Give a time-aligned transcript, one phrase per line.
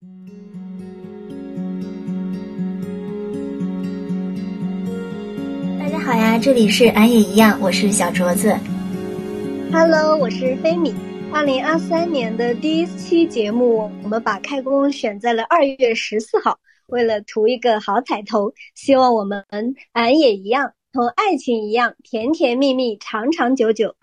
[0.00, 0.06] 大
[5.90, 8.56] 家好呀，这里是俺也一样，我是小镯子。
[9.70, 10.94] Hello，我是飞米。
[11.30, 19.44] 二零二三年的第一期节目，我们把开工选在了二月十四号，为了图一个好彩头，希望我们
[19.92, 23.94] 俺也一样，同爱情一样甜甜蜜蜜，长长久久。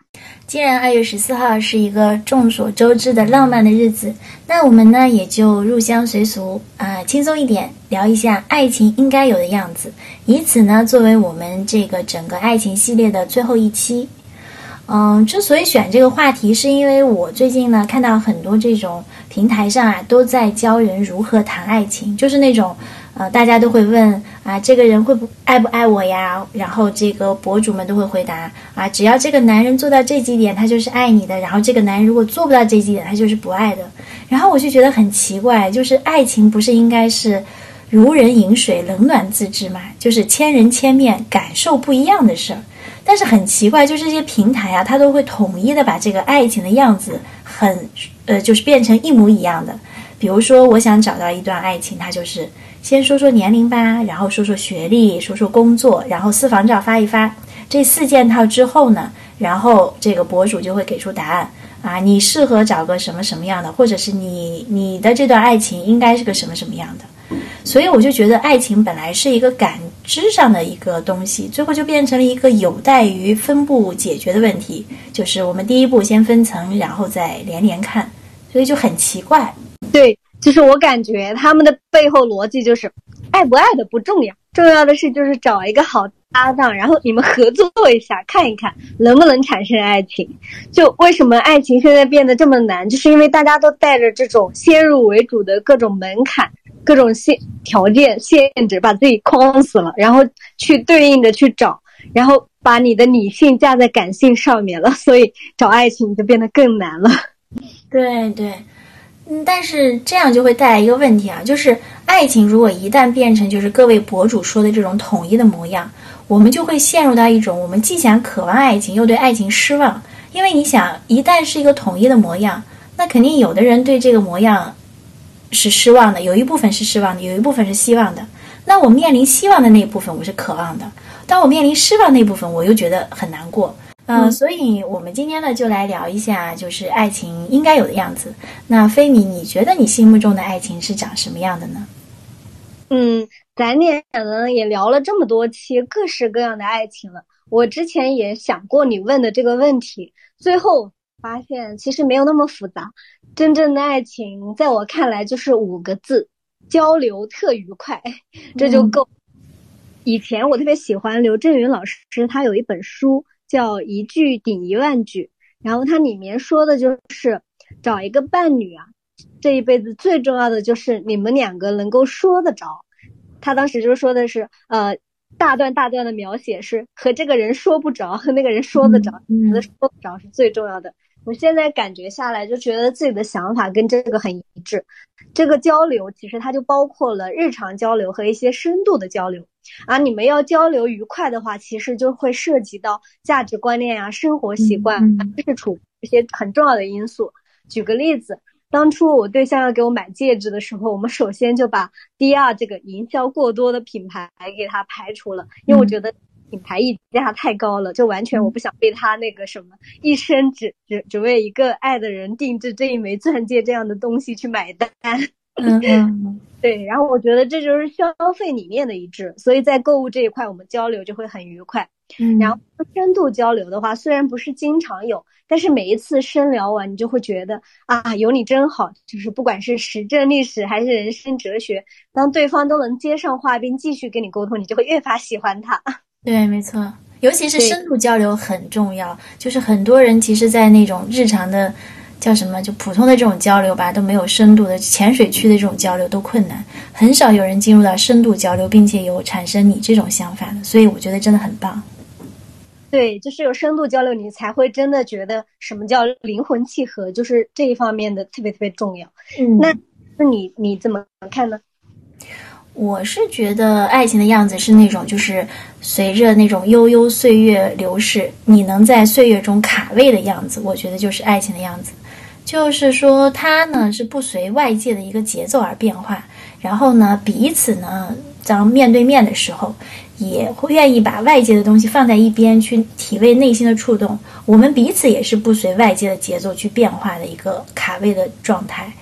[0.48, 4.14] 既然二月十四号是一个众所周知的浪漫的日子，
[4.48, 9.92] 那我们呢也就入乡随俗啊，轻松一点，聊一下爱情应该有的样子，
[10.26, 14.08] 以此呢作为我们这个整个爱情系列的最后一期。
[14.90, 22.74] 嗯，之所以选这个话题，是因为我最近呢看到很多这种平台上啊都在教人如何谈爱情，就是那种。
[23.20, 26.46] 呃，大家都会问啊，这个人会不爱不爱我呀？
[26.54, 31.40] 然后这个博主们都会回答啊，只要这个男人做到这几点，他就是爱你的。
[31.40, 33.82] 然后这个男人如果做不到这几点，他就是不爱的。
[34.30, 37.44] 然后我就觉得很奇怪，就是爱情不是应该是
[37.90, 39.82] 如人饮水，冷暖自知嘛？
[39.98, 42.60] 就是千人千面，感受不一样的事儿。
[43.04, 47.90] 但是很奇怪，就是这些平台啊，它都会统一的把这个爱情的样子很
[48.26, 49.74] 呃，就是变成一模一样的。
[50.20, 52.48] 比如说，我想找到一段爱情，它就是。
[52.88, 57.30] 先说说年龄吧，然后说说学历，说说工作，然后私房照发一发，
[57.68, 67.38] 这四件套之后呢，然后这个博主就会给出答案啊，你适合找个什么什么样的，或者是你你的这段爱情应该是个什么什么样的。
[67.66, 78.10] 所以我就觉得爱情本来是一个感知上的一个东西，最后就变成了一个有待于分步解决的问题，就是我们第一步先分层，然后再连连看，
[78.50, 79.54] 所以就很奇怪。
[79.92, 80.18] 对。
[80.40, 82.92] 就是我感觉他们的背后逻辑就是，
[83.32, 90.30] 爱不爱的不重要，重要的是就是找一个好搭档，然后你们合作一下，看一看能不能产生爱情。
[90.72, 96.50] 就为什么爱情现在变得这么难，就是因为大家都带着这种先入为主的各种门槛、
[96.84, 100.24] 各种限条件限制，把自己框死了，然后
[100.58, 101.82] 去对应的去找，
[102.14, 107.10] 然后把你的理性架在感性上面了，所以找爱情就变得更难了。
[107.90, 108.54] 对 对。
[109.30, 115.90] 嗯，但是这样就会带来一个问题啊，就是爱情如果一旦变成就是各位博主说的这种统一的模样，
[116.28, 120.02] 我们就会陷入到一种我们既想渴望爱情，又对爱情失望。
[120.32, 122.64] 因为你想，一旦是一个统一的模样，
[122.96, 124.74] 那肯定有的人对这个模样
[125.52, 128.26] 是失望的，有一部分是失望的，有一部分是希望的。
[128.64, 130.86] 那我面临希望的那一部分，我是渴望的；
[131.26, 133.76] 当我面临失望那部分，我又觉得很难过。
[134.08, 138.34] 嗯，所以我们今天呢，就来聊一下，就是爱情应该有的样子。
[138.68, 141.86] 那菲米，你觉得你心目中的爱情是长什么样的呢？
[142.90, 150.90] 嗯，咱俩呢也聊了这么多期各式各样的爱情了，我之前也想过你问的这个问题，最后
[151.22, 152.90] 发现其实没有那么复杂。
[153.36, 156.30] 真正的爱情，在我看来就是五个字：
[156.70, 158.02] 交流特愉快，
[158.58, 159.06] 这就够。
[160.06, 161.98] 以前我特别喜欢刘震云老师，
[162.30, 163.26] 他有一本书。
[163.48, 165.32] 叫一句顶一万句，
[165.64, 167.42] 然后它里面说的就是
[167.82, 168.86] 找一个伴侣啊，
[169.42, 172.84] 这一辈子最重要的就是你们两个能够说得着。
[173.40, 174.98] 他当时就说的是，呃，
[175.38, 180.94] 大段大段的描写是和这个人说不着，和那个人说得着，觉得说不着是最重要的。
[181.28, 184.86] 我现在感觉下来就觉得自己的想法跟这个很一致。
[185.34, 189.46] 这个交流其实它就包括了日常交流和一些深度的交流。
[189.88, 197.30] 啊，你们要交流愉快的话，其实就会涉及到价值观念啊、生活习惯、知识储这些很重要的因素。
[197.68, 198.40] 举个例子，
[198.72, 206.14] 当初我对象要给我买戒指的时候，我们首先就把第二这个营销过多的品牌给他排除了，因为我觉得
[206.50, 214.90] 品牌溢价太高了，就完全我不想被他那个什么一生只只只为一个爱的人定制这一枚钻戒这样的东西去买单。
[215.56, 216.40] 嗯。
[216.60, 218.04] 对，然后我觉得这就是消
[218.36, 221.88] 费理念的一致，所以在购物这一块我们交流就会很愉快。
[222.18, 222.58] 嗯，然后
[222.96, 228.90] 深度交流的话，虽然不是经常有，但是每一次深聊完，你就会觉得啊，有你真好。
[229.06, 235.80] 就是不管是时政历史还是人生哲学，当对方都能接上话并继续跟你沟通，你就会越发喜欢他。
[236.24, 239.18] 对，没错，尤其是深度交流很重要。
[239.38, 241.74] 就是很多人其实，在那种日常的。
[242.20, 242.60] 叫什么？
[242.64, 250.64] 就普通的这种交流吧，都没有深度的浅水区的这种交流都困难，很少有人进入到深度交流，并且有产生你这种想法的。
[250.64, 251.82] 所以我觉得真的很棒。
[252.90, 259.08] 对，就是有深度交流，你才会真的觉得什么叫灵魂契合，就是这一方面的特别特别重要。
[259.40, 259.72] 嗯，那
[260.18, 261.60] 那你你怎么看呢？
[262.78, 265.46] 我是觉得爱情的样子是那种，就是
[265.82, 271.92] 随着那种悠悠岁月流逝，你能在岁月中卡位的样子，我觉得就是爱情的样子。
[272.46, 276.24] 就是说它呢是不随外界的一个节奏而变化，
[276.62, 279.74] 然后呢彼此呢当面对面的时候，
[280.20, 284.18] 也会愿意把外界的东西放在一边去体味内心的触动。
[284.46, 288.94] 我们彼此也是不随外界的节奏去变化的一个卡位的状态。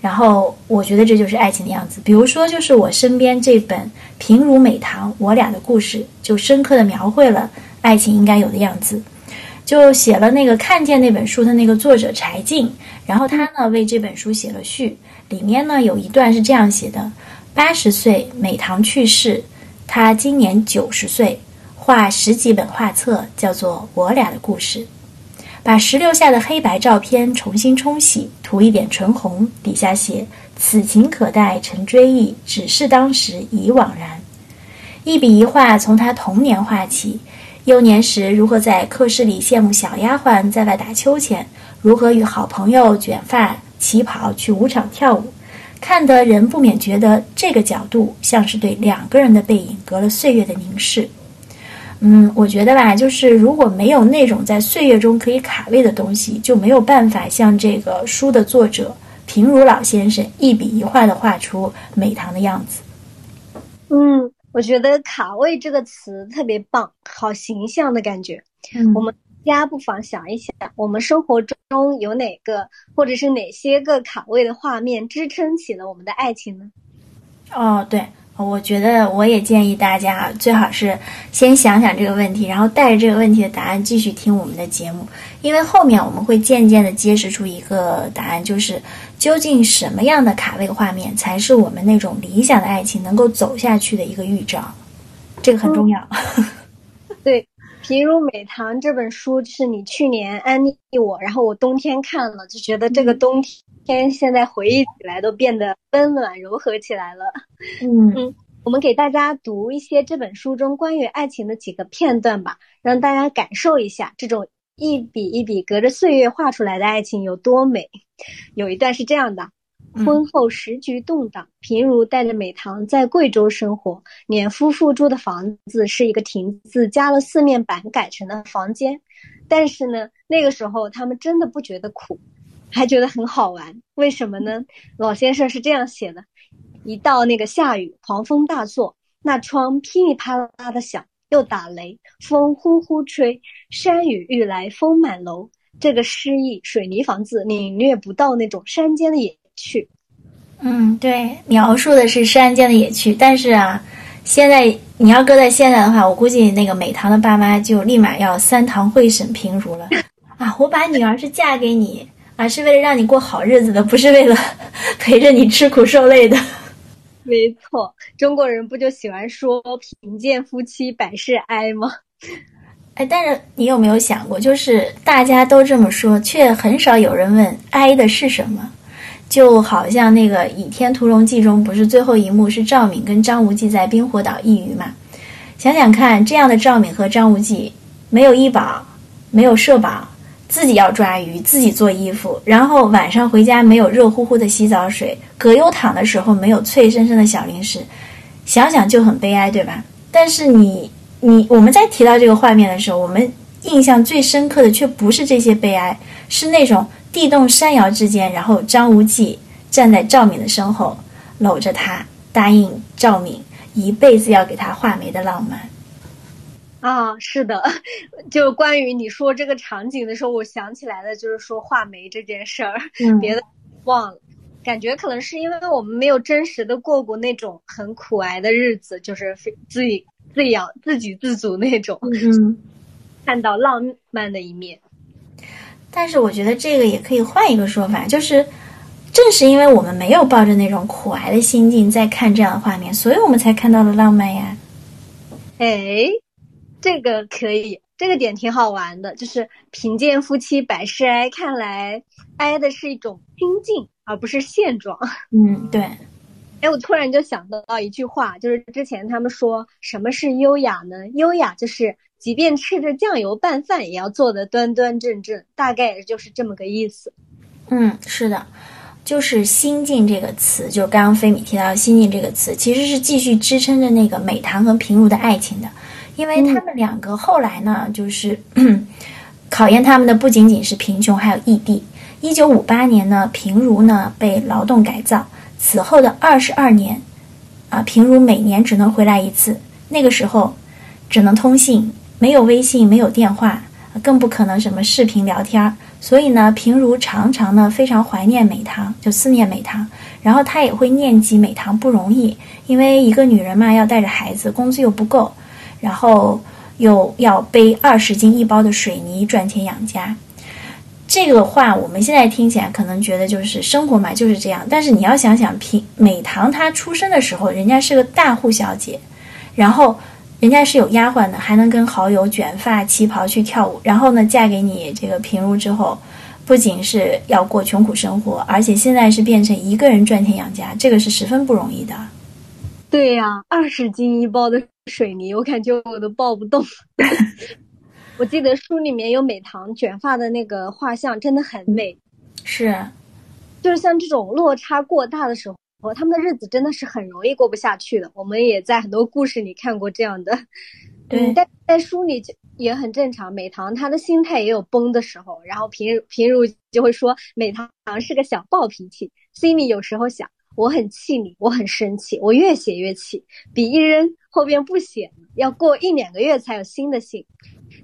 [0.00, 2.00] 然后我觉得这就是爱情的样子。
[2.02, 3.78] 比如说，就是我身边这本
[4.18, 7.50] 《平如美棠》，我俩的故事就深刻的描绘了
[7.82, 9.00] 爱情应该有的样子。
[9.66, 12.72] 就写了那个看见那本书的那个作者柴静，
[13.06, 14.96] 然后他呢为这本书写了序，
[15.28, 17.12] 里面呢有一段是这样写的：
[17.54, 19.44] 八十岁美棠去世，
[19.86, 21.38] 他今年九十岁，
[21.76, 24.80] 画十几本画册，叫做《我俩的故事》，
[25.62, 30.26] 把石榴下的黑白照片重新冲洗，涂一点唇红，底下写：
[30.56, 34.20] 此情可待成追忆，只是当时已惘然。
[35.04, 37.20] 一笔一画从他童年画起。
[37.66, 41.46] 幼年时如何在课室里羡慕小丫鬟在外打秋千，
[41.82, 45.24] 如何与好朋友卷发旗袍去舞场跳舞，
[45.78, 51.08] 看得人不免觉得这个角度像是对两个人的背影隔了岁月的凝视。
[52.00, 58.94] 嗯，我觉得吧，就是如果没有那种在岁月中可以卡位的东西，就没有办法像这个书的作者
[59.26, 62.82] 平如老先生一笔一画的画出美棠的样子。
[63.88, 64.30] 嗯。
[64.52, 68.42] 我觉得“卡位”这个词特别棒，好形象的感觉。
[68.74, 69.14] 嗯，我们
[69.46, 71.56] 大家不妨想一想，我们生活中
[72.00, 76.68] 有哪个或者是哪些个卡位的画面支撑起了我们的爱情呢？
[77.54, 78.04] 哦，对。
[78.44, 80.98] 我觉得我也建议大家最好是
[81.32, 85.06] 先想想这个问题，然后带着这个问题的答案继续听我们的节目，
[85.42, 88.80] 因为后面我们会渐渐的揭示出一个答案，就是
[89.18, 94.64] 究竟什么样的卡位画面才是我们那种理想的爱情能够走下去的一个预兆，
[95.42, 96.00] 这个很重要。
[97.22, 97.42] 对，
[97.82, 103.62] 《平如美棠》这本书是你去年安利我，然后我冬天看了，就觉得这个冬天。
[103.90, 107.24] 天，现在回忆起来都变得温暖柔和起来了。
[107.82, 114.46] 嗯嗯，我们给大家读一些这本书中关于爱情的几个片段吧，让大家感受一下这种
[114.76, 117.90] 一笔一笔隔着岁月画出来的爱情有多美。
[118.54, 119.50] 有一段是这样的：
[120.06, 129.00] 婚后时局动荡，平如带着美棠在贵州生活，年夫妇住的房子是一个亭子，加了四面板改成的房间。
[129.48, 132.16] 但是呢，那个时候他们真的不觉得苦。
[132.72, 134.62] 还觉得很好玩，为什么呢？
[134.96, 136.24] 老先生是这样写的：
[136.84, 143.40] 一到那个下雨，狂风大作，那窗噼里啪啦的响，又打雷，风呼呼吹，
[143.70, 145.50] 山雨欲来风满楼。
[145.78, 149.88] 这个诗意，水泥房子领略不到那种山间的野趣。
[150.58, 153.82] 嗯，对，描述的是山间的野趣，但是啊，
[154.24, 159.88] 现在你要搁在现在的话，我估计那个美堂的爸妈就立马要三堂会审平如了
[160.36, 160.54] 啊！
[160.58, 162.06] 我把女儿是嫁给你。
[162.40, 164.34] 而是为了让你过好日子的，不是为了
[164.98, 166.38] 陪着你吃苦受累的。
[167.22, 169.62] 没错，中国人不就喜欢说
[170.00, 171.92] “贫贱夫妻百事哀”吗？
[172.96, 178.70] 哎，但是你有没有想过，就是大家都这么说，却很少有人问哀的是什么？
[179.28, 184.86] 就好像那个《倚天屠龙记》中，不是最后一幕是赵敏跟张无忌在冰火岛一隅嘛？
[185.58, 187.70] 想想看，这样的赵敏和张无忌，
[188.08, 188.82] 没有医保，
[189.30, 190.08] 没有社保。
[190.50, 197.78] 自己要抓鱼，自己做衣服，然后晚上回家没有热乎乎的洗澡水，葛优躺的时候没有脆生生的小零食，
[198.44, 199.84] 想想就很悲哀，对吧？
[200.10, 203.32] 但是你你我们在提到这个画面的时候，我们
[203.62, 205.96] 印象最深刻的却不是这些悲哀，
[206.28, 209.38] 是那种地动山摇之间，然后张无忌
[209.70, 210.98] 站在赵敏的身后，
[211.38, 213.40] 搂着她，答应赵敏
[213.74, 215.60] 一辈子要给她画眉的浪漫。
[216.80, 217.62] 啊，是的，
[218.30, 222.80] 就关于你说这个场景的时候，我想起来的就是说画眉这件事儿，
[223.20, 223.42] 别的
[223.84, 224.18] 忘了。
[224.62, 229.34] 感觉可能是因为我们没有真实的过过那种很苦挨的日子，就是
[229.68, 232.56] 自己自养、自给自足那种，嗯，
[233.24, 234.78] 看到浪漫的一面。
[235.90, 238.44] 但是我觉得这个也可以换一个说法，就是
[239.12, 244.56] 正是因为我们没有抱着那种苦挨的心境在看这样的画面，所以我们才看到了浪漫呀。
[245.58, 246.06] 哎。
[246.80, 252.02] 这个可以，这个点挺好玩的，就是贫贱夫妻百事哀，看来
[252.38, 254.98] 哀的是一种心境，而不是现状。
[255.30, 255.82] 嗯，对。
[256.62, 261.08] 哎，我突然就想到一句话，就是之前他们说什么是优雅呢？
[261.14, 267.12] 优雅就是即便吃着酱油拌饭，也要做的端端正正，大概也就是这么个意思。
[267.68, 268.46] 嗯，是的，
[269.04, 275.68] 就是心境这个词，就刚刚菲米提到心境这个词，其实是继续支撑着那个美棠和平如的爱情的。
[276.20, 278.38] 因为他们两个后来呢，就是
[279.48, 281.82] 考验他们的不仅仅是贫穷，还有异地。
[282.20, 285.26] 一九五八年呢，平如呢被劳动改造，
[285.58, 287.00] 此后的二十二年，
[287.70, 289.58] 啊，平如每年只能回来一次。
[289.88, 290.54] 那个时候，
[291.08, 293.62] 只能通信，没有微信，没有电话，
[294.02, 295.72] 更不可能什么视频聊天儿。
[296.02, 299.86] 所以呢，平如常常呢非常怀念美棠，就思念美棠。
[300.20, 302.36] 然后她也会念及美棠不容易，
[302.66, 305.32] 因为一个女人嘛，要带着孩子，工资又不够，
[305.80, 306.40] 然后
[306.78, 310.14] 又要背二十斤一包的水泥赚钱养家。
[311.08, 319.00] 这个话我们现在听起来可能觉得就是生活嘛就是这样，但是你要想想，平美棠她出生的时候，人家是个大户小姐，
[319.54, 319.98] 然后。
[320.40, 323.78] 人家是有丫鬟的，还能跟好友卷发旗袍去跳舞。
[323.82, 325.98] 然后呢，嫁给你这个平如之后，
[326.46, 331.94] 不仅是要过穷苦生活，而且现在是变成一个人赚钱养家，这个是十分不容易的。
[332.88, 336.64] 对呀，二十斤一包的水泥，我感觉我都抱不动。
[338.18, 341.96] 我记得书里面有美棠卷发的那个画像，真的很美。
[342.44, 342.74] 是，
[343.62, 345.56] 就是像这种落差过大的时候。
[345.82, 348.10] 哦，他们的日子真的是很容易过不下去的。
[348.12, 350.38] 我们也在很多故事里看过这样的，
[351.08, 353.32] 对，但在书里就也很正常。
[353.32, 357.66] 美棠她的心态也有崩的时候，然后平平如就会说美棠
[357.98, 367.24] 是个小暴脾气，心里有时候想我很气你，我很生气，我越写越气，笔一扔后边不写了，要过一两个月才有新的信。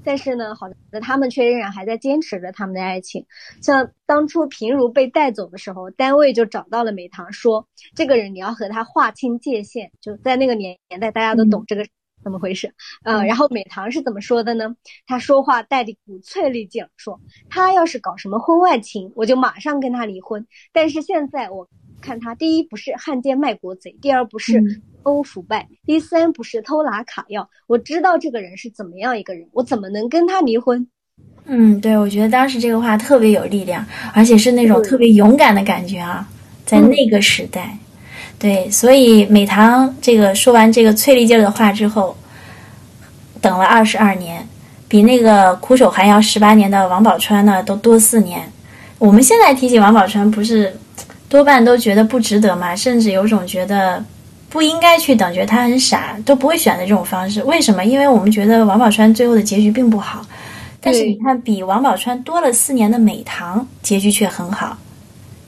[0.04, 3.24] 但是呢，好的，他们却仍然还在坚持着他们的爱情。
[3.62, 9.90] 像当初平如被带走的时候，单位就找到了美棠，说这个人你要和他划清界限。
[10.00, 11.86] 就在那个年年代，大家都懂这个
[12.22, 12.74] 怎么回事。
[13.04, 14.76] 嗯，然后美棠是怎么说的呢？
[15.06, 20.46] 他说话带着股脆力劲，说他要是搞什么婚外情，我就马上跟他离婚。
[20.72, 21.68] 但是现在我
[22.00, 24.82] 看他，第一不是汉奸卖国贼，第二不是。
[25.06, 30.84] 欧腐败，第三不是偷拿卡要，我知道这个人是怎么样一个人，我怎么能跟他离婚？
[31.44, 36.28] 嗯，对，我觉得当时这个话特别有力量，而且是那种特别勇敢的感觉啊，
[36.64, 37.78] 在那个时代，
[38.36, 42.16] 对，所以美棠这个说完这个翠丽劲儿的话之后，
[43.40, 44.44] 等了二十二年，
[44.88, 48.42] 比那个苦守寒窑十八年的王宝钏呢都多四年。
[48.98, 50.76] 我们现在提起王宝钏，不是
[51.28, 52.74] 多半都觉得不值得嘛？
[52.74, 54.04] 甚至有种觉得。
[54.48, 57.42] 不应该去等，觉得他很傻，都不会选择这种方式。
[57.42, 57.84] 为什么？
[57.84, 60.24] 因为我们觉得王宝钏最后的结局并不好。
[60.80, 64.78] 但是你看，比王宝钏多了四年的美棠，结局却很好。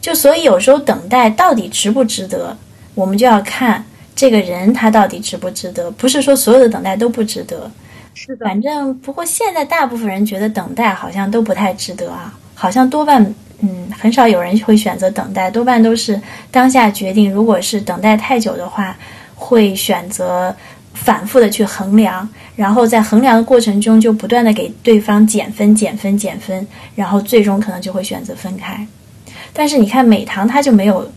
[0.01, 2.55] 就所以有时候等待到底值不值得，
[2.95, 3.83] 我们就要看
[4.17, 5.91] 这个人他到底值不值得。
[5.93, 7.71] 不是说所有的等待都不值得。
[8.13, 8.45] 是的。
[8.45, 13.35] 反正不过现在大部分人觉得等待好像都不太值得啊，好像多半。
[13.61, 17.31] 嗯，很少有人会选择等待，多半都是当下决定。
[17.31, 18.97] 如果是等待太久的话，
[19.35, 20.55] 会选择
[20.95, 28.87] 反复的去衡量，然后在衡量的过程中就不断的给对方减分、减分、减分，然后最终可能就会选择分开。
[29.53, 31.11] 但是你看美棠，他就没有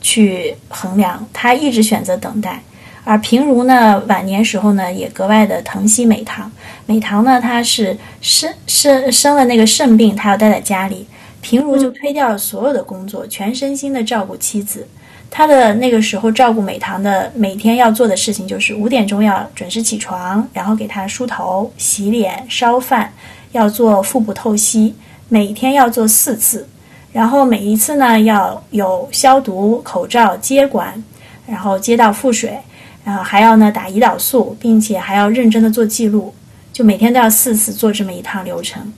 [0.00, 2.60] 去衡量，他一直选择等待。
[3.04, 6.50] 而平如呢，晚年时候呢，也格外的疼惜美棠。
[6.86, 11.06] 美棠呢，她是生生生了那个肾病，她要待在家里。
[11.40, 14.86] 平如就推掉了所有的工作，全身心的照顾妻子。
[15.28, 23.12] 他的那个时候照顾美棠的每天要做的事情就是五点钟要准时起床，然后给她梳头、洗脸、烧饭，
[23.52, 24.94] 要做腹部透析，
[25.28, 26.66] 每天要做四次。
[27.12, 31.02] 然后每一次呢要有消毒、口罩、接管，
[31.46, 32.58] 然后接到腹水，
[33.04, 36.34] 然后还要呢打胰岛素，并且还要认真的做记录，
[36.72, 38.92] 就每天都要四次做这么一趟流程。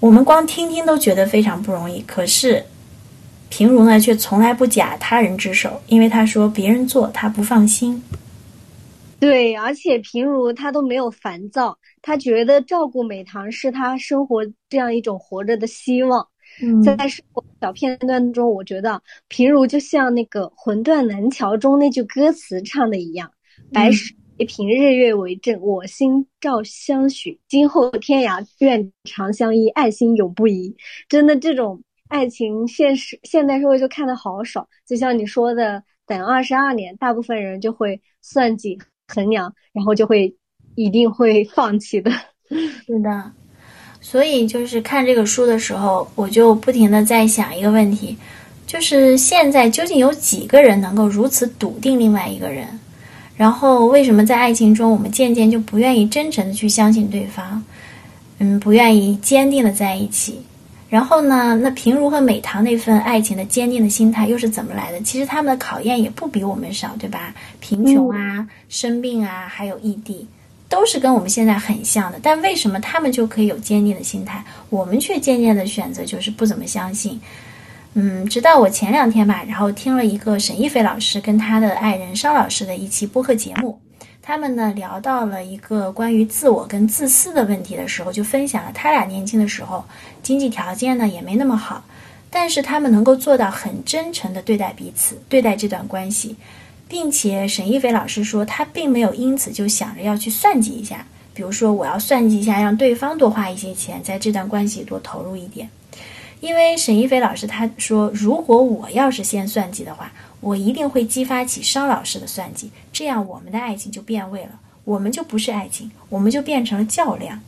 [0.00, 2.64] 我们光听听都觉得非常不容易，可是
[3.48, 8.00] 平如呢却从来不假他人之手，因为他说别人做他不放心。
[9.18, 16.24] 对，而且平如他都没有烦躁，他觉得照顾美棠是他生活这样一种活着的希望。
[16.84, 23.28] 在生活小片段中，我觉得平如就像那个《魂断蓝桥》中那句歌词唱的一样
[23.74, 27.36] ：“白石。”一凭日月为证，我心照相许。
[27.48, 30.72] 今后天涯，愿长相依，爱心永不移。
[31.08, 34.68] 真的，这种爱情，现实现代社会就看的好少。
[34.86, 38.78] 就像你说的，等二十二年，大部分人就会算计
[39.08, 40.32] 衡量，然后就会
[40.76, 42.08] 一定会放弃的。
[42.86, 43.32] 是的，
[44.00, 48.16] 所以就是看这个书的时候，我就不停的在想一个问题，
[48.68, 52.68] 就是现在究竟有几个人能够如此笃定另外一个人？
[53.38, 57.64] 然后，为什么在爱情中，我们渐渐就不愿意真诚的去相信对方，
[58.38, 60.40] 嗯，不愿意坚定的在一起？
[60.90, 65.00] 然后呢，那平如和美棠那份爱情的坚定的心态又是怎么来的？
[65.02, 67.32] 其实他们的考验也不比我们少，对吧？
[67.60, 70.26] 贫穷啊，生病啊，还有异地，
[70.68, 72.18] 都是跟我们现在很像的。
[72.20, 77.20] 但为什么他们就可以有坚定的心态，我们却渐渐的选择就是不怎么相信？
[78.00, 83.76] 嗯，直到我前两天吧，然后听了一个沈一飞老师跟他的爱人商老师的一期播客节目，
[84.22, 89.84] 他们呢聊到了一个关于自我跟自私的问题的时候，就分享了他俩年轻的时候
[90.22, 91.82] 经济条件呢也没那么好，
[92.30, 96.36] 但是他们能够做到很真诚的对待彼此，对待这段关系，
[96.86, 105.68] 并且沈一飞老师说他并没有因此就想着要去算计一下，比如说我要算计一下让对方多花一些钱，在这段关系多投入一点。
[106.40, 117.40] 因为沈一飞老师他说，如果我要是先算计的话，我一定会激发起商老师的算计，这样我们的爱情就变味了，我们就不是爱情，我们就变成了较量。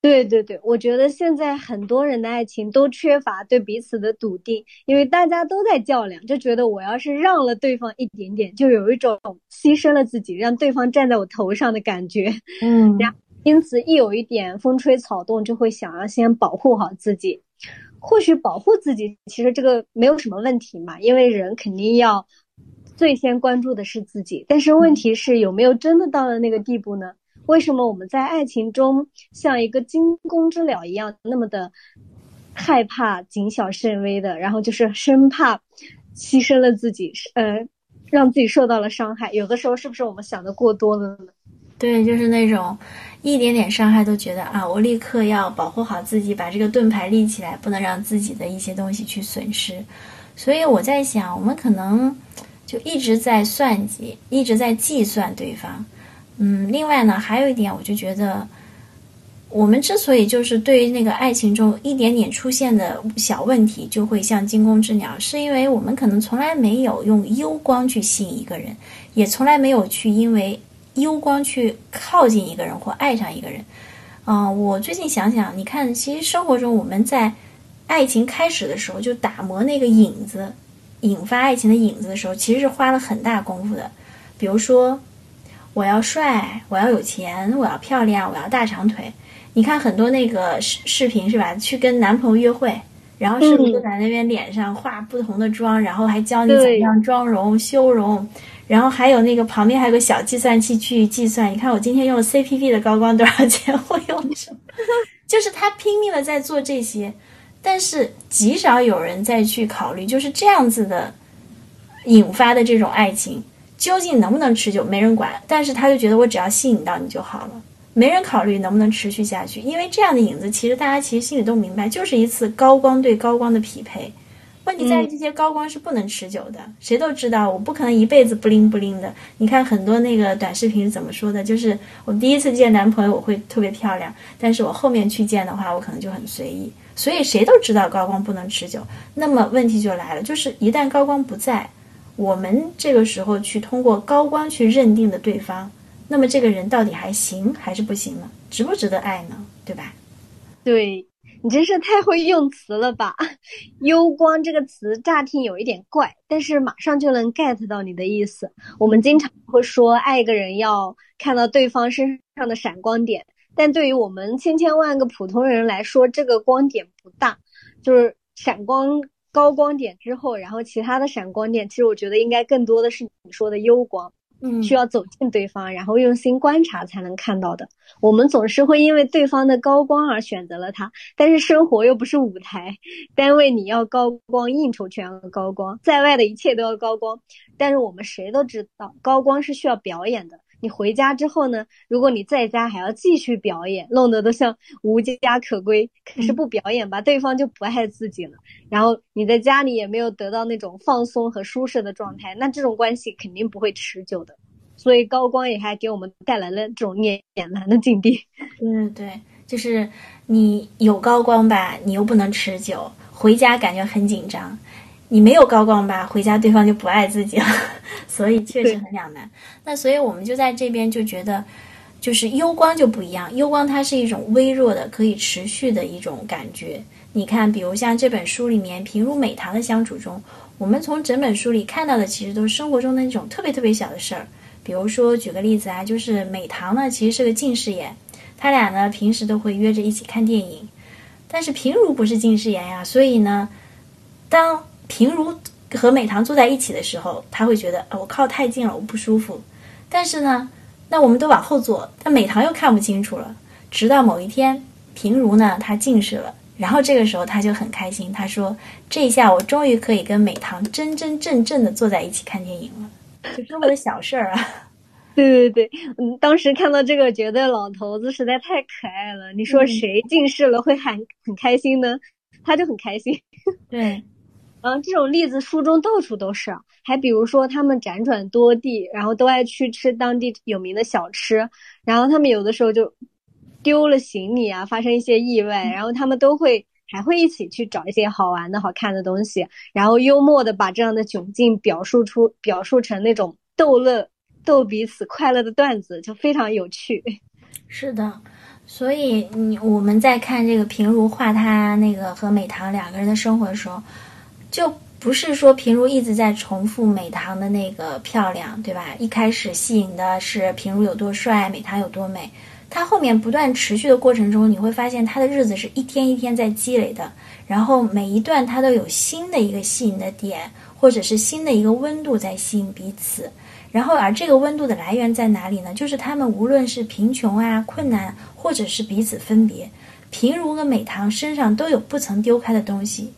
[0.00, 9.16] 对对对，我觉得现在很多人的爱情都缺乏对彼此的笃定，因为大家都在较量，就觉得我要是让了对方一点点，就有一种
[9.48, 12.34] 牺牲了自己，让对方站在我头上的感觉。
[12.60, 17.40] 嗯，然后因此一有一点风吹草动，就会想要先保护好自己。
[17.98, 22.26] 或许保护自己，其实这个没有什么问题嘛，因为人肯定要
[22.96, 24.44] 最先关注的是自己。
[24.48, 27.12] 但是问题是，有没有真的到了那个地步呢？
[27.46, 31.72] 为什么我们在爱情中像一个惊弓之鸟一样，那么的
[32.54, 35.60] 害怕、谨小慎微的，然后就是生怕
[36.14, 37.66] 牺牲了自己，呃，
[38.10, 39.32] 让自己受到了伤害？
[39.32, 41.32] 有的时候是不是我们想的过多了呢？
[41.82, 42.78] 对，就是那种
[43.22, 49.84] 一点点伤害都觉得啊，我立刻要保护好自己，把这个盾牌立起来，不能让自己的一些东西去损失。
[50.36, 52.16] 所以我在想，我们可能
[52.64, 55.84] 就一直在算计，一直在计算对方。
[56.36, 58.46] 嗯，另外呢，还有一点，我就觉得，
[59.48, 68.76] 我们之所以就是对于那个爱情中一点点出现的小问题，就会像惊弓之鸟，是因为我们可能从来没有用幽光去吸引一个人，
[69.14, 70.60] 也从来没有去因为。
[70.94, 73.64] 幽光去靠近一个人或爱上一个人，
[74.26, 77.32] 嗯，我最近想想，你看，其实生活中我们在
[77.86, 80.52] 爱情开始的时候就打磨那个影子，
[81.00, 83.90] 引发爱情的影子的时候，其实是花了很大功夫的。
[84.38, 84.98] 比如说，
[85.72, 89.12] 我要帅，我要有钱，我要漂亮，我要大长腿。
[89.54, 91.54] 你看很多那个视视频是吧？
[91.56, 92.78] 去跟男朋友约会，
[93.18, 98.26] 然后是不是在那边脸上画不同的妆，然后还教你怎么样妆容、修容。
[98.66, 103.78] 然后还有那个旁边还有个小计算器去计算，你看我今天用了 CPP 的高光多少钱？
[103.88, 104.58] 我用什么？
[105.26, 107.12] 就是他拼命的在做这些，
[107.60, 111.12] 但是极少有人再去考虑，就是这样子的
[112.04, 113.42] 引发的这种爱情
[113.76, 115.32] 究竟能不能持久，没人管。
[115.46, 117.62] 但是他就觉得我只要吸引到你就好了，
[117.94, 124.12] 没人考虑能不能持续下去，因为这样的影子其实大家其实心里都明白，就是一次高光对高光的匹配。
[124.64, 129.12] 问题在于这些高光是不能持久的，谁都知道，我不可能一辈子不灵不灵的。
[129.38, 131.42] 你看很多那个短视频怎么说的？
[131.42, 136.72] 就是我第一次见男朋友我会特别漂亮，但是我后面去见的话，我可能就很随意。
[136.94, 138.86] 所以谁都知道高光不能持久。
[139.14, 141.68] 那么问题就来了，就是一旦高光不在，
[142.16, 145.68] 我们这个时候去通过高光去认定的对方，
[146.06, 148.30] 那么这个人到底还行还是不行呢？
[148.50, 149.36] 值不值得爱呢？
[149.64, 149.92] 对吧？
[150.62, 151.06] 对。
[151.42, 153.16] 你真是太会用词了吧！
[153.80, 158.52] 幽光这个词乍听有一点怪，但是马上就能 get 到你的意思。
[158.78, 163.26] 我们经常会说爱一个人要看到对方身上的闪光点，
[163.56, 167.36] 但对于我们千千万个普通人来说，这个光点不大，
[167.82, 169.00] 就是闪光
[169.32, 174.12] 高光点之后，然后其他的闪光点，其实我觉得应该更多的是你说的幽光。
[174.42, 177.68] 嗯，需要走近对方，然后用心观察才能看到的。
[178.00, 182.76] 我们总是会因为对方的高光而选择了他，但是生活又不是舞台，
[183.14, 187.20] 单位你要高光，应酬全要高光，在外的一切都要高光。
[187.56, 190.40] 但是我们谁都知道，高光是需要表演的。
[190.62, 191.66] 你回家之后呢？
[191.88, 198.38] 如果你在家还要继续表演，弄得都像无家可归，可是不表演吧，对方就不爱自己了。
[198.70, 204.36] 然后你在家里也没有得到那种放松和舒适的状态，那这种关系肯定不会持久的。
[204.76, 207.20] 所以高光也还给我们带来了这种面
[207.50, 208.20] 难的境地。
[208.62, 209.88] 嗯，对，就是
[210.26, 214.56] 你有高光吧，你又不能持久，回家感觉很紧张。
[215.12, 217.44] 你没有高光吧，回家对方就不爱自己了，
[218.08, 219.28] 所以确实很两难。
[219.62, 221.44] 那所以我们就在这边就觉得，
[222.00, 226.82] 就是幽光就不一样，幽光它是一种微弱的、可以持续的一种感觉。
[227.12, 230.18] 你看，比如像这本书里面平如美棠的相处中，
[230.56, 234.26] 我们从整本书里看到的其实都是生活中的那种特别特别小的事儿。
[234.64, 237.94] 比如说，举个例子啊，就是美棠呢其实是个近视眼，
[238.38, 240.66] 他俩呢平时都会约着一起看电影，
[241.28, 243.50] 但是平如不是近视眼呀，所以呢，
[244.30, 245.34] 当平如
[245.74, 249.40] 和美棠坐在一起的时候，他会觉得，呃，我靠太近了，我不舒服。
[249.88, 250.48] 但是呢，
[250.88, 253.34] 那我们都往后坐，但美棠又看不清楚了。
[253.70, 254.62] 直到某一天，
[254.94, 258.54] 平如呢，她近视了，然后这个时候她就很开心，她说
[258.90, 262.90] ：“这一下我终于可以跟美棠真真正正的坐在一起看电影了。”
[263.36, 264.48] 就这么个小事儿啊。
[265.14, 269.32] 对对对，嗯，当时看到这个，觉得老头子实在太可爱了。
[269.34, 271.96] 你说谁近视了会很很开心呢？
[272.44, 273.18] 他就很开心。
[273.70, 274.02] 对。
[274.62, 276.56] 嗯，这种例子书中到处都是。
[276.84, 281.48] 还比如说，他们辗转多地，然后都爱去吃当地有名的小吃。
[281.84, 282.92] 然后他们有的时候就
[283.62, 294.08] 丢了行李啊，发生一些意外，然后他们都会还会一起去找一些好玩的、好看的东西，然后幽默的把这样的窘境表述出、表述成那种逗乐、
[294.44, 297.02] 逗彼此快乐的段子，就非常有趣。
[297.66, 298.12] 是的，
[298.66, 303.82] 所以你我们在看这个平如画他那个和美棠两个人的生活的时候。
[304.52, 308.84] 就不是说平如一直在重复美棠的那个漂亮，对吧？
[308.98, 312.30] 一开始吸引的是平如有多帅，美棠有多美。
[312.68, 317.10] 他后面不断持续的过程中，你会发现他的日子是一天一天在积累的。
[317.46, 323.30] 然后每一段他都有新的一个吸引的点，或者是新的一个温度在吸引彼此。
[323.70, 325.72] 然后而这个温度的来源在哪里呢？
[325.72, 329.70] 就是他们无论是贫穷啊、困难，或者是彼此分别，
[330.10, 333.12] 平如和美棠身上都有不曾丢开的东西。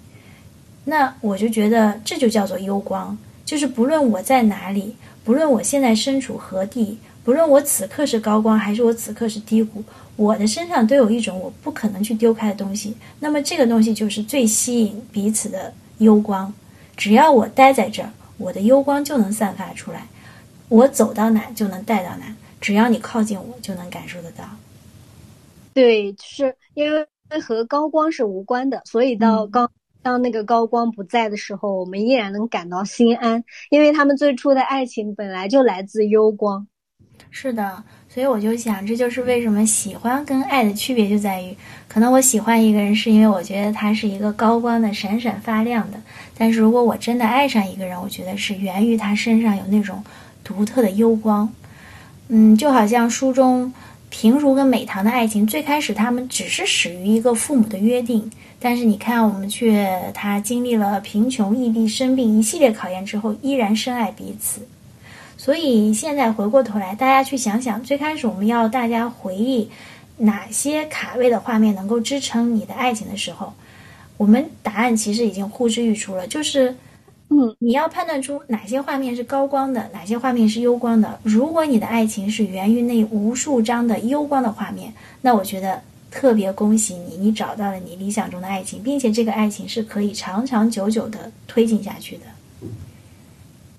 [0.84, 4.94] 那我就觉得这就叫做幽光，就是不论我在哪里，
[5.24, 9.82] 不论我现在身处何地，不论我此刻是高光还是我此刻是低谷，
[10.16, 12.94] 我的身上都有一种我不可能去丢开的东西。
[13.20, 16.52] 那么这个东西就是最吸引彼此的幽光。
[16.96, 20.06] 只要我待在这儿，我的幽光就能散发出来，
[20.68, 22.36] 我走到哪就能带到哪。
[22.60, 24.44] 只要你靠近我，就能感受得到。
[25.72, 27.06] 对，就是因为
[27.40, 29.70] 和高光是无关的，所以到高。
[30.04, 36.66] 当那个高光不在的时候，我们依然能感到心安，因为他们最初的爱情本来就来自幽光。
[37.30, 41.56] 是的，所以我就想，这就是为什么喜欢跟爱的区别就在于，
[41.88, 45.98] 可能我喜欢一个人是因为我觉得他是一个高光的、闪闪发亮的，
[46.36, 50.04] 但是如果我真的爱上一个人，我觉得是源于他身上有那种
[50.44, 51.50] 独特的幽光。
[52.28, 53.72] 嗯，就好像书中
[54.16, 58.30] 平如跟美棠的爱情，最开始他们只是始于一个父母的约定。
[58.60, 64.60] 但是你看，我们却他经历了贫穷、异地、生病一系列考验之后，依然深爱彼此。
[65.36, 69.68] 所以现在回过头来，大家去想想，最开始我们要大家回忆
[70.18, 73.52] 哪些卡位的画面能够支撑你的爱情的时候，
[74.16, 76.76] 我们答案其实已经呼之欲出了，就是，
[77.30, 81.18] 嗯，你要判断出哪些画面是高光的，哪些画面是幽光的。
[81.22, 85.82] 如果你的爱情是源于那无数张的幽光的画面，那我觉得。
[86.16, 92.22] 特别恭喜你，你找到了你理想中的爱情，并且这个爱情是可以长长久久的推进下去的。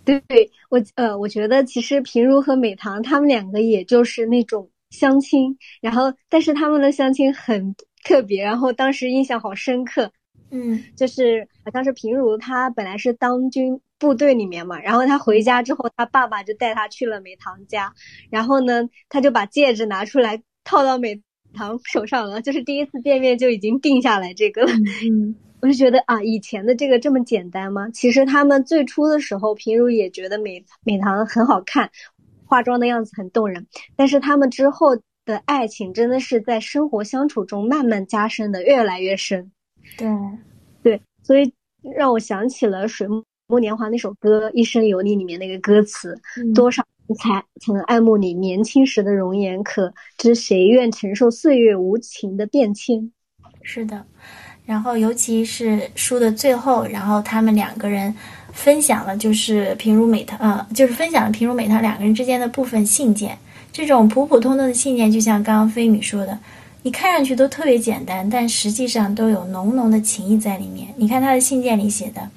[0.03, 10.11] 对，我呃，我觉得其实平如和美棠他们两个也就是那种相亲，然后但是他们的相亲很特别，然后当时印象好深刻。
[10.49, 17.91] 嗯，就是好像是平如她本来是当军部队里面嘛，然后她回家之后，她爸爸就带她去了美棠家，
[18.29, 21.21] 然后呢，他就把戒指拿出来套到美。
[21.57, 24.71] 棠手上了，就是第一次见面就已经定下来这个了。
[25.09, 27.89] 嗯， 我就觉得啊，以前的这个这么简单吗？
[27.91, 31.89] 其实他们最初的时候，平如也觉得美美棠很好看，
[32.45, 33.65] 化妆的样子很动人。
[33.95, 39.49] 但是他们之后的爱情真的是在生活相处中慢慢加深的，越来越深。
[39.97, 40.09] 对，
[41.25, 41.51] 所以
[41.97, 43.07] 让我想起了《水
[43.47, 46.15] 木年华》那首歌《一生有你》里面那个歌词，
[46.53, 46.85] 多少。
[47.19, 53.11] 才曾爱慕你年轻时的容颜，可知谁愿承受岁月无情的变迁？
[53.61, 54.03] 是的，
[54.65, 58.11] 然后尤其是书的最后，然后他们两个人
[58.51, 63.37] 分享了，就是平如美棠，呃，就是分享了平如美棠两个人之间的部分信件。
[63.71, 66.39] 这种普普通通的信件，就像刚刚飞米说的，
[66.85, 70.87] 你看上去都特别简单，但实际上都有浓浓的情谊在里面。
[70.97, 72.29] 你看他的信件里写的，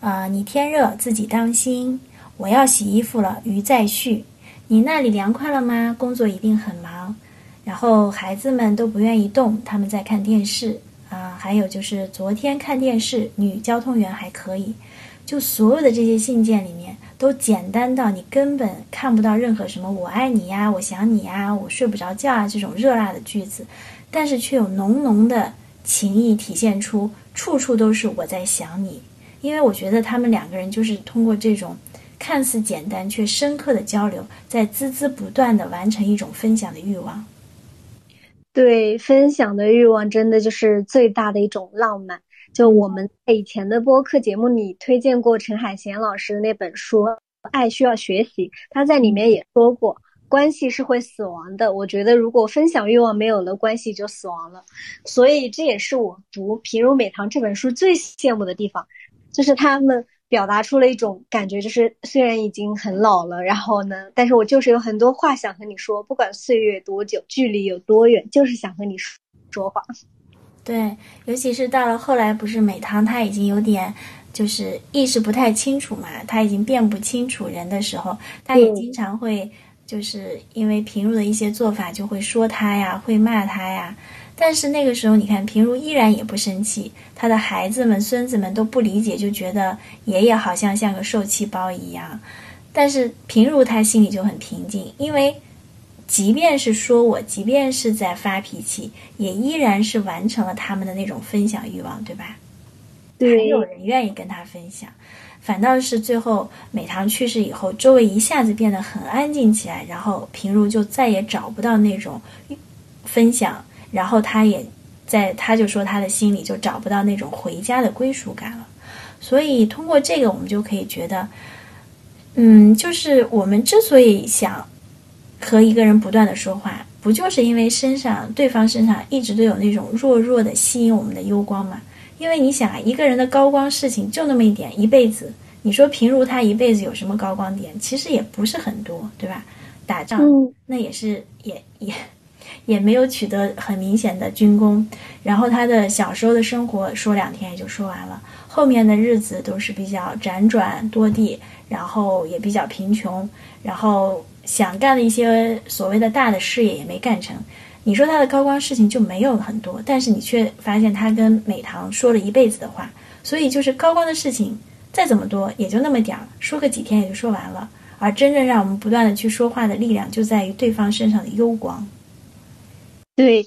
[0.00, 2.00] 啊，你天热自己当心。
[2.38, 4.24] 我要洗衣服了，鱼再续。
[4.68, 5.94] 你那里凉快了吗？
[5.98, 7.14] 工作一定很忙。
[7.66, 11.36] 然后孩子们都不愿意动，他们在看电视啊。
[11.38, 14.72] 还有就是昨天看电视，女交通员还可以。
[15.26, 23.66] 就所有的这些信件里面，都简单到你根本看不到任何什么“我爱你呀”“我想你呀”“我睡不着觉啊”这种热辣的句子，
[24.10, 25.52] 但是却有浓浓的
[25.84, 29.02] 情谊体现出，处处都是我在想你。
[29.40, 31.76] 因为我觉得他们两个人就是通过这种。
[32.18, 37.22] 看似简单却深刻的交流，在孜孜不断的完成一种分享的欲望。
[38.54, 42.22] 对，分享的欲望真的就是最大的一种浪漫。
[42.56, 47.02] 就我们在以前的播客节目里推荐过陈海贤老师的那本书
[47.52, 49.94] 《爱需要学习》，他在里面也说过，
[50.26, 51.74] 关系是会死亡的。
[51.74, 54.64] 我觉得如果分享欲望没有了，关系就死亡了。
[55.04, 58.86] 所以这也是我读《平如美棠》这本书最羡慕的地方，
[59.30, 69.82] 就是他们表达出了一种感觉，就是虽然已经很老了，然后呢，但是我就是有很多话想和你说，不管岁月多久，距离有多远，就是想和你说说话。
[70.66, 73.94] 对，尤其是到了后来，不是美棠她已经有点。
[74.32, 79.50] 就是意识不太清楚嘛，他已经辨不清楚人的时候，他也经常会
[79.86, 83.96] 就是因为平如的一些做法，就会说他呀，会骂他呀。
[84.36, 89.74] 但是那个时候，你看平如依然也不生气，他的孩子们、孙子们都不理解，就觉得
[90.04, 92.20] 爷爷好像像个受气包一样。
[92.74, 95.34] 但是平如他心里就很平静，因为
[96.06, 102.36] 即便是说我，即便是在发脾气，也依然是完成了他们的那种分享欲望，对吧？
[103.18, 104.88] 还有人愿意跟他分享，
[105.40, 112.20] 反倒是最后美棠去世以后，周围一下子变得很安静起来，然后平如就再也找不到那种
[113.04, 114.64] 分享，然后他也
[115.06, 118.66] 在，他就说他的心里就找不到那种回家的归属感了。
[119.18, 121.26] 所以通过这个，我们就可以觉得，
[122.34, 124.68] 嗯，就是我们之所以想
[125.48, 131.80] 和一个人不断的说话，不就是因为身上对方身上一直都有那种弱弱的吸引我们的幽光吗？
[132.18, 135.32] 因为你想啊，一个人的高光事情就那么一点，一辈子。
[135.62, 137.78] 你说平如他一辈子有什么高光点？
[137.78, 139.44] 其实也不是很多，对吧？
[139.84, 140.20] 打仗
[140.66, 141.94] 那也是也也
[142.66, 144.84] 也没有取得很明显的军功。
[145.22, 153.28] 然后他的小时候的生活说两天也就说完了，后面的日子都是比较辗转多地，然后也比较贫穷，
[153.62, 157.36] 然后想干的一些所谓的大的事业也没干成。
[157.84, 162.90] 你说他的高光事情就没有很多，但是你却发现他跟美棠说了一辈子的话，
[163.22, 164.58] 所以就是高光的事情
[164.92, 167.68] 再怎么多也就那么点儿，说个几天也就说完了。
[167.98, 171.86] 而真正让我们不断的去说话的力量，就在于对方身上的幽光。
[173.14, 173.46] 对，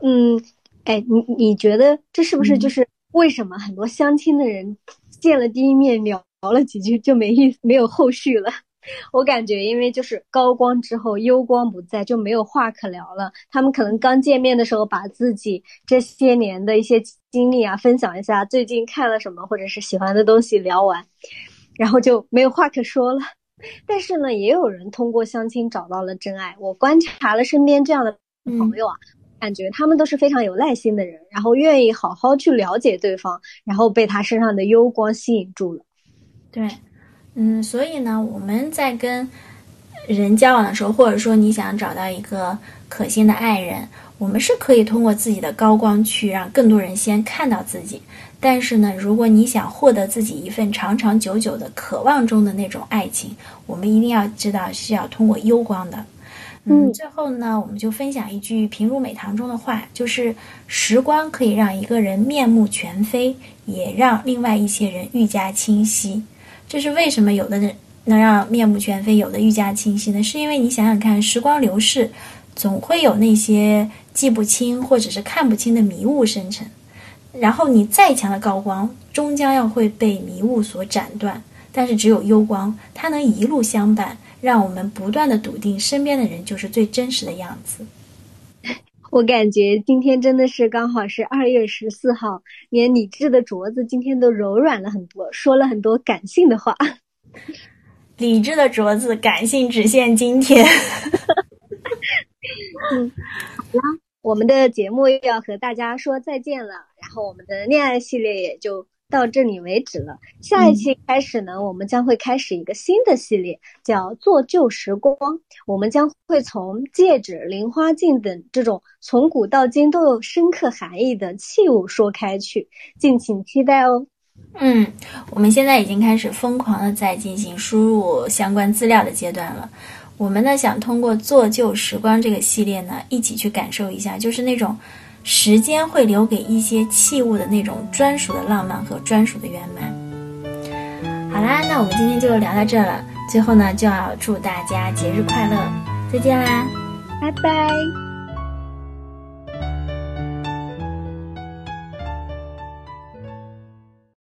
[0.00, 0.42] 嗯，
[0.84, 4.76] 哎，你你觉得这是不是就是为什么很多相亲的人
[5.20, 8.50] 见了第一面聊聊了几句就没意思，没有后续了？
[9.12, 13.32] 我感觉，因为就是高光之后幽光不在，就没有话可聊了。
[13.50, 21.04] 他们可能刚见面的时候，把自己这些年的一些经历啊分享一下，最近看了什么或者是喜欢的东西聊完，
[21.76, 23.20] 然后就没有话可说了。
[23.86, 26.54] 但是呢，也有人通过相亲找到了真爱。
[26.60, 28.94] 我观察了身边这样的朋友啊，
[29.40, 35.82] 感觉他们都是非常有耐心的人，然后愿意好好去了解对方，然后被他身上的幽光吸引住了。
[36.52, 36.68] 对。
[37.38, 39.28] 嗯，所以呢，我们在跟
[40.08, 42.56] 人交往的时候，或者说你想找到一个
[42.88, 48.00] 可心的爱人，我们是可以通过自己的高光去让更多人先看到自己。
[48.40, 56.02] 但是呢，如果你想获得自己一份长长久久的渴望中的那种爱情，我们一定要知道是要通过幽光的。
[56.64, 60.34] 嗯，最后呢，我们就分享一句平如美棠中的话，就是
[60.66, 66.22] 时光可以让一个人面目全非，也让另外一些人愈加清晰。
[66.68, 67.74] 这是为什么有的人
[68.04, 70.22] 能让面目全非，有的愈加清晰呢？
[70.22, 72.10] 是因为你想想看，时光流逝，
[72.54, 76.66] 总会有那些记不清或者是看不清的迷雾生成。
[77.32, 81.42] 然后你再强的高光，终将要会被迷雾所斩断。
[81.70, 87.84] 但是只有幽光，它能一路相伴，让我们不断的笃定身边的人就是最真实的样子。
[89.16, 96.76] 我感觉今天真的是刚好是二月十四号，连理智的镯子今天都柔软了很多，说了很多感性的话。
[98.18, 100.62] 理智的镯子，感性只限今天。
[102.92, 103.10] 嗯，
[103.56, 103.82] 好啦，
[104.20, 108.86] 我们的节目又要和大家说再见了，然后我们的恋爱系列也就。
[109.08, 110.18] 到这里为止了。
[110.42, 115.16] 下一期开始呢，我们将会开始一个新的系列，叫“做旧时光”。
[115.66, 124.06] 我们将会从戒指、零花镜等这种从古到今都有深刻含义的器物说开去，敬请期待哦。
[124.54, 124.86] 嗯，
[125.30, 129.70] 我们现在已经开始疯狂的在进行输入相关资料的阶段了。
[130.16, 134.76] 我们呢，想通过“做旧时光”这个系列呢，一起去感受一下，就是那种。
[135.28, 139.92] 时间会留给一些器物的那种专属的浪漫和专属的圆满。
[141.32, 143.04] 好啦，那我们今天就聊到这了。
[143.28, 145.56] 最后呢，就要祝大家节日快乐，
[146.12, 146.64] 再见啦，
[147.20, 148.05] 拜拜。